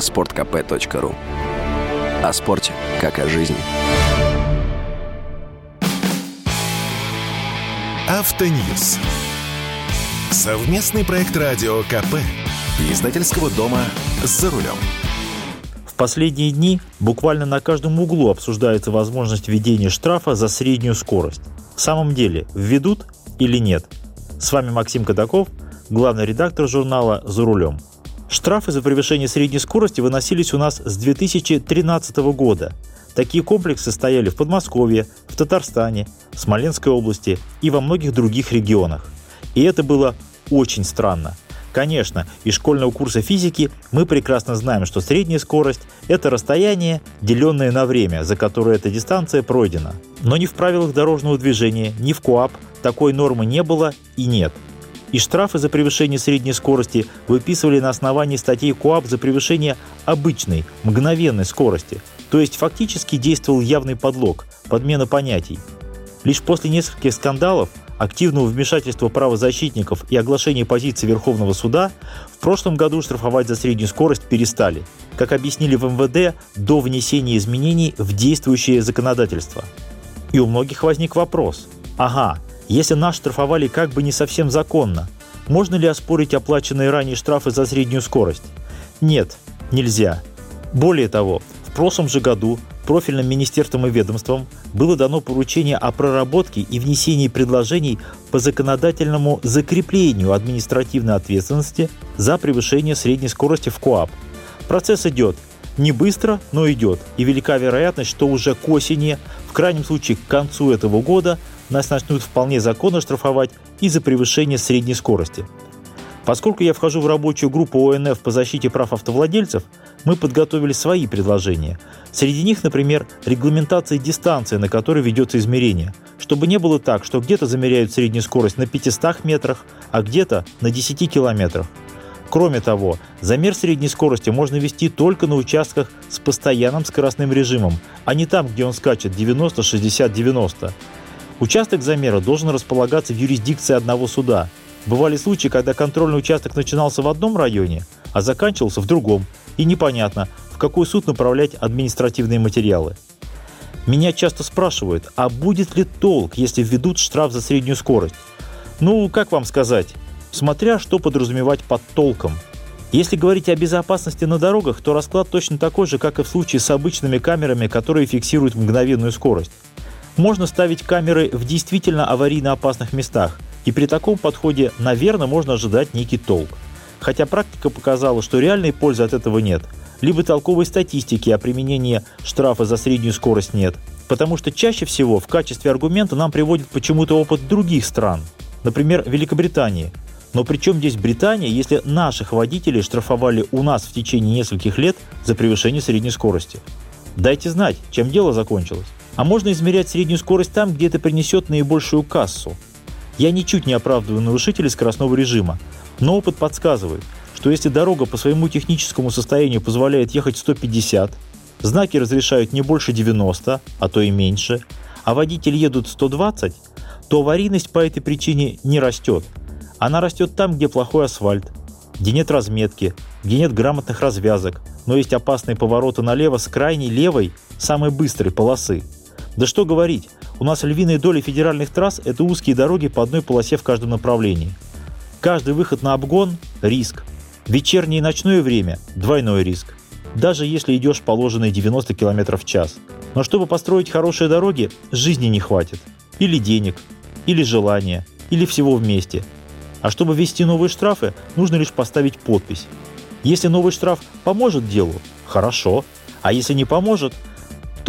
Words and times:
sportkp.ru 0.00 1.14
О 2.22 2.32
спорте, 2.32 2.72
как 3.00 3.18
о 3.18 3.28
жизни. 3.28 3.56
Автоньюз. 8.08 8.98
Совместный 10.30 11.04
проект 11.04 11.36
радио 11.36 11.82
КП. 11.82 12.16
Издательского 12.90 13.50
дома 13.50 13.84
«За 14.24 14.50
рулем». 14.50 14.74
В 15.86 15.94
последние 15.94 16.50
дни 16.50 16.80
буквально 16.98 17.46
на 17.46 17.60
каждом 17.60 18.00
углу 18.00 18.30
обсуждается 18.30 18.90
возможность 18.90 19.48
введения 19.48 19.90
штрафа 19.90 20.34
за 20.34 20.48
среднюю 20.48 20.94
скорость. 20.94 21.42
В 21.76 21.80
самом 21.80 22.14
деле, 22.14 22.46
введут 22.54 23.06
или 23.38 23.58
нет? 23.58 23.86
С 24.38 24.50
вами 24.52 24.70
Максим 24.70 25.04
Кадаков, 25.04 25.48
главный 25.90 26.24
редактор 26.24 26.66
журнала 26.66 27.22
«За 27.26 27.44
рулем». 27.44 27.78
Штрафы 28.30 28.70
за 28.70 28.80
превышение 28.80 29.26
средней 29.26 29.58
скорости 29.58 30.00
выносились 30.00 30.54
у 30.54 30.58
нас 30.58 30.80
с 30.84 30.96
2013 30.96 32.16
года. 32.18 32.72
Такие 33.16 33.42
комплексы 33.42 33.90
стояли 33.90 34.30
в 34.30 34.36
Подмосковье, 34.36 35.08
в 35.26 35.34
Татарстане, 35.34 36.06
Смоленской 36.36 36.92
области 36.92 37.40
и 37.60 37.70
во 37.70 37.80
многих 37.80 38.14
других 38.14 38.52
регионах. 38.52 39.04
И 39.56 39.62
это 39.62 39.82
было 39.82 40.14
очень 40.48 40.84
странно. 40.84 41.36
Конечно, 41.72 42.24
из 42.44 42.54
школьного 42.54 42.92
курса 42.92 43.20
физики 43.20 43.68
мы 43.90 44.06
прекрасно 44.06 44.54
знаем, 44.54 44.86
что 44.86 45.00
средняя 45.00 45.40
скорость– 45.40 45.82
это 46.08 46.30
расстояние, 46.30 47.00
деленное 47.20 47.72
на 47.72 47.84
время, 47.84 48.22
за 48.22 48.36
которое 48.36 48.76
эта 48.76 48.90
дистанция 48.90 49.42
пройдена. 49.42 49.92
Но 50.22 50.36
ни 50.36 50.46
в 50.46 50.52
правилах 50.54 50.94
дорожного 50.94 51.36
движения, 51.36 51.92
ни 51.98 52.12
в 52.12 52.20
КОАП 52.20 52.52
такой 52.80 53.12
нормы 53.12 53.44
не 53.44 53.64
было 53.64 53.92
и 54.16 54.26
нет– 54.26 54.52
и 55.12 55.18
штрафы 55.18 55.58
за 55.58 55.68
превышение 55.68 56.18
средней 56.18 56.52
скорости 56.52 57.06
выписывали 57.28 57.80
на 57.80 57.88
основании 57.88 58.36
статей 58.36 58.72
КОАП 58.72 59.06
за 59.06 59.18
превышение 59.18 59.76
обычной, 60.04 60.64
мгновенной 60.84 61.44
скорости, 61.44 62.00
то 62.30 62.40
есть 62.40 62.56
фактически 62.56 63.16
действовал 63.16 63.60
явный 63.60 63.96
подлог, 63.96 64.46
подмена 64.68 65.06
понятий. 65.06 65.58
Лишь 66.24 66.42
после 66.42 66.70
нескольких 66.70 67.14
скандалов, 67.14 67.70
активного 67.98 68.46
вмешательства 68.46 69.08
правозащитников 69.08 70.04
и 70.10 70.16
оглашения 70.16 70.64
позиции 70.64 71.06
Верховного 71.06 71.52
суда 71.52 71.90
в 72.32 72.38
прошлом 72.38 72.74
году 72.74 73.02
штрафовать 73.02 73.46
за 73.46 73.56
среднюю 73.56 73.88
скорость 73.88 74.22
перестали, 74.22 74.82
как 75.16 75.32
объяснили 75.32 75.76
в 75.76 75.84
МВД 75.84 76.34
до 76.56 76.80
внесения 76.80 77.36
изменений 77.36 77.94
в 77.98 78.14
действующее 78.14 78.80
законодательство. 78.80 79.64
И 80.32 80.38
у 80.38 80.46
многих 80.46 80.82
возник 80.82 81.16
вопрос. 81.16 81.68
Ага, 81.98 82.38
если 82.74 82.94
нас 82.94 83.16
штрафовали 83.16 83.66
как 83.66 83.90
бы 83.90 84.02
не 84.02 84.12
совсем 84.12 84.50
законно, 84.50 85.08
можно 85.48 85.74
ли 85.74 85.88
оспорить 85.88 86.34
оплаченные 86.34 86.90
ранее 86.90 87.16
штрафы 87.16 87.50
за 87.50 87.66
среднюю 87.66 88.00
скорость? 88.00 88.44
Нет, 89.00 89.36
нельзя. 89.72 90.22
Более 90.72 91.08
того, 91.08 91.42
в 91.66 91.72
прошлом 91.72 92.08
же 92.08 92.20
году 92.20 92.60
профильным 92.86 93.28
министерством 93.28 93.86
и 93.86 93.90
ведомством 93.90 94.46
было 94.72 94.96
дано 94.96 95.20
поручение 95.20 95.76
о 95.76 95.90
проработке 95.90 96.60
и 96.60 96.78
внесении 96.78 97.28
предложений 97.28 97.98
по 98.30 98.38
законодательному 98.38 99.40
закреплению 99.42 100.32
административной 100.32 101.14
ответственности 101.14 101.90
за 102.16 102.38
превышение 102.38 102.94
средней 102.94 103.28
скорости 103.28 103.68
в 103.68 103.78
КОАП. 103.80 104.10
Процесс 104.68 105.06
идет. 105.06 105.36
Не 105.76 105.92
быстро, 105.92 106.40
но 106.52 106.70
идет. 106.70 107.00
И 107.16 107.24
велика 107.24 107.58
вероятность, 107.58 108.10
что 108.10 108.28
уже 108.28 108.54
к 108.54 108.68
осени, 108.68 109.18
в 109.48 109.52
крайнем 109.52 109.84
случае 109.84 110.16
к 110.16 110.28
концу 110.28 110.72
этого 110.72 111.00
года, 111.00 111.38
нас 111.70 111.90
начнут 111.90 112.22
вполне 112.22 112.60
законно 112.60 113.00
штрафовать 113.00 113.50
и 113.80 113.88
за 113.88 114.00
превышение 114.00 114.58
средней 114.58 114.94
скорости. 114.94 115.46
Поскольку 116.24 116.62
я 116.62 116.74
вхожу 116.74 117.00
в 117.00 117.06
рабочую 117.06 117.50
группу 117.50 117.90
ОНФ 117.90 118.18
по 118.20 118.30
защите 118.30 118.68
прав 118.70 118.92
автовладельцев, 118.92 119.64
мы 120.04 120.16
подготовили 120.16 120.72
свои 120.72 121.06
предложения. 121.06 121.78
Среди 122.12 122.42
них, 122.42 122.62
например, 122.62 123.06
регламентация 123.24 123.98
дистанции, 123.98 124.56
на 124.56 124.68
которой 124.68 125.02
ведется 125.02 125.38
измерение, 125.38 125.94
чтобы 126.18 126.46
не 126.46 126.58
было 126.58 126.78
так, 126.78 127.04
что 127.04 127.20
где-то 127.20 127.46
замеряют 127.46 127.92
среднюю 127.92 128.22
скорость 128.22 128.58
на 128.58 128.66
500 128.66 129.24
метрах, 129.24 129.64
а 129.90 130.02
где-то 130.02 130.44
на 130.60 130.70
10 130.70 131.10
километрах. 131.10 131.66
Кроме 132.30 132.60
того, 132.60 132.96
замер 133.20 133.54
средней 133.54 133.88
скорости 133.88 134.30
можно 134.30 134.54
вести 134.54 134.88
только 134.88 135.26
на 135.26 135.34
участках 135.34 135.90
с 136.08 136.20
постоянным 136.20 136.84
скоростным 136.84 137.32
режимом, 137.32 137.74
а 138.04 138.14
не 138.14 138.26
там, 138.26 138.46
где 138.46 138.64
он 138.64 138.72
скачет 138.72 139.16
90, 139.16 139.64
60, 139.64 140.12
90. 140.12 140.72
Участок 141.40 141.82
замера 141.82 142.20
должен 142.20 142.50
располагаться 142.50 143.14
в 143.14 143.16
юрисдикции 143.16 143.74
одного 143.74 144.06
суда. 144.06 144.48
Бывали 144.84 145.16
случаи, 145.16 145.48
когда 145.48 145.72
контрольный 145.72 146.18
участок 146.18 146.54
начинался 146.54 147.00
в 147.00 147.08
одном 147.08 147.36
районе, 147.36 147.82
а 148.12 148.20
заканчивался 148.20 148.82
в 148.82 148.86
другом, 148.86 149.24
и 149.56 149.64
непонятно, 149.64 150.28
в 150.52 150.58
какой 150.58 150.86
суд 150.86 151.06
направлять 151.06 151.54
административные 151.54 152.38
материалы. 152.38 152.94
Меня 153.86 154.12
часто 154.12 154.42
спрашивают, 154.42 155.10
а 155.16 155.30
будет 155.30 155.76
ли 155.76 155.84
толк, 155.84 156.34
если 156.34 156.62
введут 156.62 156.98
штраф 156.98 157.32
за 157.32 157.40
среднюю 157.40 157.76
скорость? 157.76 158.14
Ну, 158.78 159.08
как 159.08 159.32
вам 159.32 159.46
сказать? 159.46 159.94
Смотря 160.32 160.78
что 160.78 160.98
подразумевать 160.98 161.60
под 161.60 161.80
толком. 161.94 162.32
Если 162.92 163.16
говорить 163.16 163.48
о 163.48 163.56
безопасности 163.56 164.26
на 164.26 164.38
дорогах, 164.38 164.82
то 164.82 164.92
расклад 164.92 165.28
точно 165.30 165.56
такой 165.56 165.86
же, 165.86 165.96
как 165.98 166.18
и 166.18 166.22
в 166.22 166.28
случае 166.28 166.60
с 166.60 166.70
обычными 166.70 167.18
камерами, 167.18 167.66
которые 167.66 168.04
фиксируют 168.04 168.54
мгновенную 168.54 169.12
скорость. 169.12 169.52
Можно 170.16 170.46
ставить 170.46 170.82
камеры 170.82 171.30
в 171.32 171.44
действительно 171.44 172.06
аварийно 172.06 172.52
опасных 172.52 172.92
местах, 172.92 173.38
и 173.64 173.72
при 173.72 173.86
таком 173.86 174.18
подходе, 174.18 174.72
наверное, 174.78 175.26
можно 175.26 175.54
ожидать 175.54 175.94
некий 175.94 176.18
толк. 176.18 176.48
Хотя 176.98 177.26
практика 177.26 177.70
показала, 177.70 178.22
что 178.22 178.38
реальной 178.38 178.72
пользы 178.72 179.02
от 179.02 179.12
этого 179.12 179.38
нет. 179.38 179.62
Либо 180.00 180.22
толковой 180.22 180.66
статистики 180.66 181.30
о 181.30 181.38
применении 181.38 182.02
штрафа 182.24 182.64
за 182.64 182.76
среднюю 182.76 183.12
скорость 183.12 183.54
нет. 183.54 183.76
Потому 184.08 184.36
что 184.36 184.50
чаще 184.50 184.86
всего 184.86 185.20
в 185.20 185.26
качестве 185.26 185.70
аргумента 185.70 186.16
нам 186.16 186.30
приводит 186.30 186.68
почему-то 186.68 187.18
опыт 187.18 187.46
других 187.48 187.84
стран. 187.84 188.20
Например, 188.64 189.02
Великобритании. 189.06 189.92
Но 190.32 190.44
при 190.44 190.58
чем 190.58 190.78
здесь 190.78 190.96
Британия, 190.96 191.48
если 191.48 191.82
наших 191.84 192.32
водителей 192.32 192.82
штрафовали 192.82 193.46
у 193.50 193.62
нас 193.62 193.84
в 193.84 193.92
течение 193.92 194.34
нескольких 194.34 194.78
лет 194.78 194.96
за 195.24 195.34
превышение 195.34 195.82
средней 195.82 196.10
скорости? 196.10 196.60
Дайте 197.16 197.50
знать, 197.50 197.76
чем 197.90 198.10
дело 198.10 198.32
закончилось. 198.32 198.86
А 199.16 199.24
можно 199.24 199.52
измерять 199.52 199.88
среднюю 199.88 200.18
скорость 200.18 200.52
там, 200.52 200.72
где 200.72 200.86
это 200.86 200.98
принесет 200.98 201.48
наибольшую 201.48 202.02
кассу. 202.02 202.56
Я 203.18 203.30
ничуть 203.32 203.66
не 203.66 203.72
оправдываю 203.72 204.22
нарушителей 204.22 204.70
скоростного 204.70 205.14
режима, 205.14 205.58
но 205.98 206.16
опыт 206.16 206.36
подсказывает, 206.36 207.02
что 207.34 207.50
если 207.50 207.68
дорога 207.68 208.06
по 208.06 208.16
своему 208.16 208.48
техническому 208.48 209.10
состоянию 209.10 209.60
позволяет 209.60 210.12
ехать 210.12 210.38
150, 210.38 211.12
знаки 211.60 211.96
разрешают 211.96 212.52
не 212.52 212.62
больше 212.62 212.92
90, 212.92 213.60
а 213.78 213.88
то 213.88 214.00
и 214.00 214.10
меньше, 214.10 214.62
а 215.04 215.14
водители 215.14 215.56
едут 215.56 215.88
120, 215.88 216.54
то 217.08 217.20
аварийность 217.20 217.70
по 217.70 217.84
этой 217.84 218.00
причине 218.00 218.58
не 218.62 218.80
растет. 218.80 219.24
Она 219.78 220.00
растет 220.00 220.36
там, 220.36 220.54
где 220.54 220.68
плохой 220.68 221.06
асфальт, 221.06 221.50
где 221.98 222.12
нет 222.12 222.30
разметки, 222.30 222.94
где 223.24 223.38
нет 223.38 223.52
грамотных 223.52 224.00
развязок, 224.00 224.62
но 224.86 224.96
есть 224.96 225.12
опасные 225.12 225.56
повороты 225.56 226.02
налево 226.02 226.38
с 226.38 226.48
крайней 226.48 226.88
левой, 226.88 227.32
самой 227.58 227.90
быстрой 227.90 228.32
полосы– 228.32 228.82
да 229.36 229.46
что 229.46 229.64
говорить, 229.64 230.08
у 230.38 230.44
нас 230.44 230.64
львиная 230.64 230.98
доля 230.98 231.20
федеральных 231.20 231.70
трасс– 231.70 232.00
это 232.04 232.24
узкие 232.24 232.56
дороги 232.56 232.88
по 232.88 233.02
одной 233.02 233.22
полосе 233.22 233.56
в 233.56 233.62
каждом 233.62 233.90
направлении. 233.90 234.52
Каждый 235.20 235.54
выход 235.54 235.82
на 235.82 235.92
обгон– 235.92 236.36
риск. 236.62 237.04
Вечернее 237.46 237.98
и 237.98 238.02
ночное 238.02 238.42
время– 238.42 238.78
двойной 238.96 239.44
риск. 239.44 239.74
Даже 240.14 240.46
если 240.46 240.76
идешь 240.76 241.00
положенные 241.00 241.52
90 241.52 241.94
км 241.94 242.36
в 242.36 242.44
час. 242.44 242.76
Но 243.14 243.22
чтобы 243.22 243.46
построить 243.46 243.90
хорошие 243.90 244.28
дороги, 244.28 244.70
жизни 244.90 245.26
не 245.26 245.38
хватит. 245.38 245.80
Или 246.18 246.38
денег, 246.38 246.76
или 247.26 247.42
желания, 247.42 248.06
или 248.30 248.44
всего 248.46 248.74
вместе. 248.74 249.24
А 249.80 249.90
чтобы 249.90 250.14
ввести 250.14 250.44
новые 250.44 250.68
штрафы, 250.68 251.14
нужно 251.36 251.56
лишь 251.56 251.72
поставить 251.72 252.18
подпись. 252.18 252.66
Если 253.22 253.48
новый 253.48 253.72
штраф 253.72 254.00
поможет 254.24 254.68
делу– 254.68 254.94
хорошо. 255.26 255.84
А 256.22 256.32
если 256.32 256.54
не 256.54 256.64
поможет– 256.64 257.14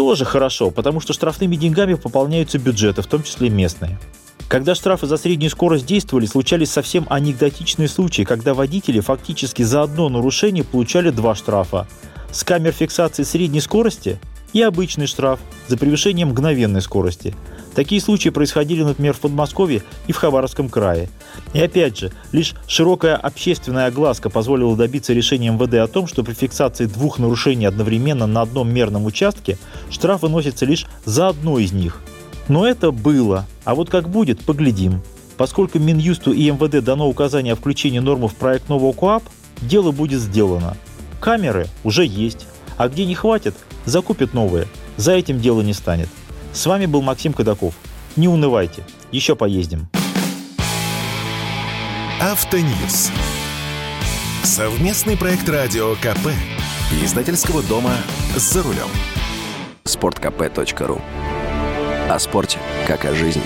тоже 0.01 0.25
хорошо, 0.25 0.71
потому 0.71 1.00
что 1.00 1.13
штрафными 1.13 1.56
деньгами 1.56 1.94
пополняются 1.94 2.57
бюджеты, 2.57 3.03
в 3.03 3.06
том 3.06 3.21
числе 3.21 3.51
местные. 3.51 4.00
Когда 4.48 4.74
штрафы 4.74 5.06
за 5.06 5.15
среднюю 5.15 5.51
скорость 5.51 5.86
действовали, 5.86 6.25
случались 6.25 6.71
совсем 6.71 7.06
анекдотичные 7.07 7.88
случаи, 7.88 8.24
когда 8.24 8.56
водители 8.56 9.00
фактически 9.00 9.62
за 9.62 9.83
одно 9.83 10.09
нарушение 10.09 10.63
получали 10.63 11.12
два 11.12 11.36
штрафа. 11.36 11.88
С 12.31 12.44
камер 12.44 12.71
фиксации 12.71 13.21
средней 13.21 13.62
скорости 13.62 14.19
и 14.53 14.62
обычный 14.62 15.07
штраф 15.07 15.39
за 15.68 15.77
превышение 15.77 16.25
мгновенной 16.25 16.81
скорости. 16.81 17.33
Такие 17.75 18.01
случаи 18.01 18.30
происходили, 18.30 18.83
например, 18.83 19.13
в 19.13 19.19
Подмосковье 19.19 19.81
и 20.07 20.12
в 20.12 20.18
Хабаровском 20.18 20.68
крае. 20.68 21.09
И 21.53 21.62
опять 21.62 21.98
же, 21.98 22.12
лишь 22.31 22.53
широкая 22.68 23.15
общественная 23.15 23.88
огласка 23.88 24.30
позволила 24.30 24.75
добиться 24.75 25.13
решения 25.13 25.51
МВД 25.51 25.75
о 25.75 25.88
том, 25.88 26.07
что 26.07 26.24
при 26.24 26.33
фиксации 26.33 26.86
двух 26.86 27.18
нарушений 27.18 27.65
одновременно 27.65 28.27
на 28.27 28.42
одном 28.42 28.74
мерном 28.74 29.06
участке 29.06 29.57
штраф 29.89 30.24
выносится 30.24 30.65
лишь 30.65 30.86
за 31.06 31.30
одно 31.30 31.59
из 31.59 31.71
них. 31.71 32.01
Но 32.50 32.68
это 32.68 32.92
было. 32.92 33.45
А 33.63 33.75
вот 33.75 33.89
как 33.89 34.09
будет, 34.09 34.42
поглядим. 34.42 35.01
Поскольку 35.38 35.80
Минюсту 35.80 36.33
и 36.33 36.51
МВД 36.51 36.83
дано 36.83 37.07
указание 37.07 37.53
о 37.53 37.56
включении 37.56 38.00
нормы 38.00 38.27
в 38.27 38.36
проект 38.36 38.68
нового 38.68 38.92
КОАП, 38.92 39.24
дело 39.62 39.92
будет 39.92 40.19
сделано. 40.19 40.75
Камеры 41.21 41.68
уже 41.83 42.06
есть, 42.06 42.45
а 42.77 42.89
где 42.89 43.06
не 43.06 43.15
хватит, 43.15 43.56
закупят 43.86 44.33
новые. 44.33 44.68
За 44.98 45.13
этим 45.13 45.39
дело 45.39 45.62
не 45.62 45.74
станет. 45.74 46.10
С 46.54 46.66
вами 46.66 46.86
был 46.86 47.01
Максим 47.01 47.33
Кадаков. 47.33 47.74
Не 48.16 48.28
унывайте, 48.28 48.83
еще 49.12 49.36
поездим. 49.36 49.88
Автоньюз. 52.19 53.10
Совместный 54.44 55.18
проект 55.18 55.48
радио 55.48 55.95
КП. 55.95 56.30
Издательского 57.04 57.63
дома 57.63 57.94
«За 58.36 58.62
рулем». 58.62 58.89
Спорткп.ру 59.86 61.01
О 62.10 62.19
спорте, 62.19 62.60
как 62.86 63.06
о 63.06 63.16
жизни. 63.16 63.44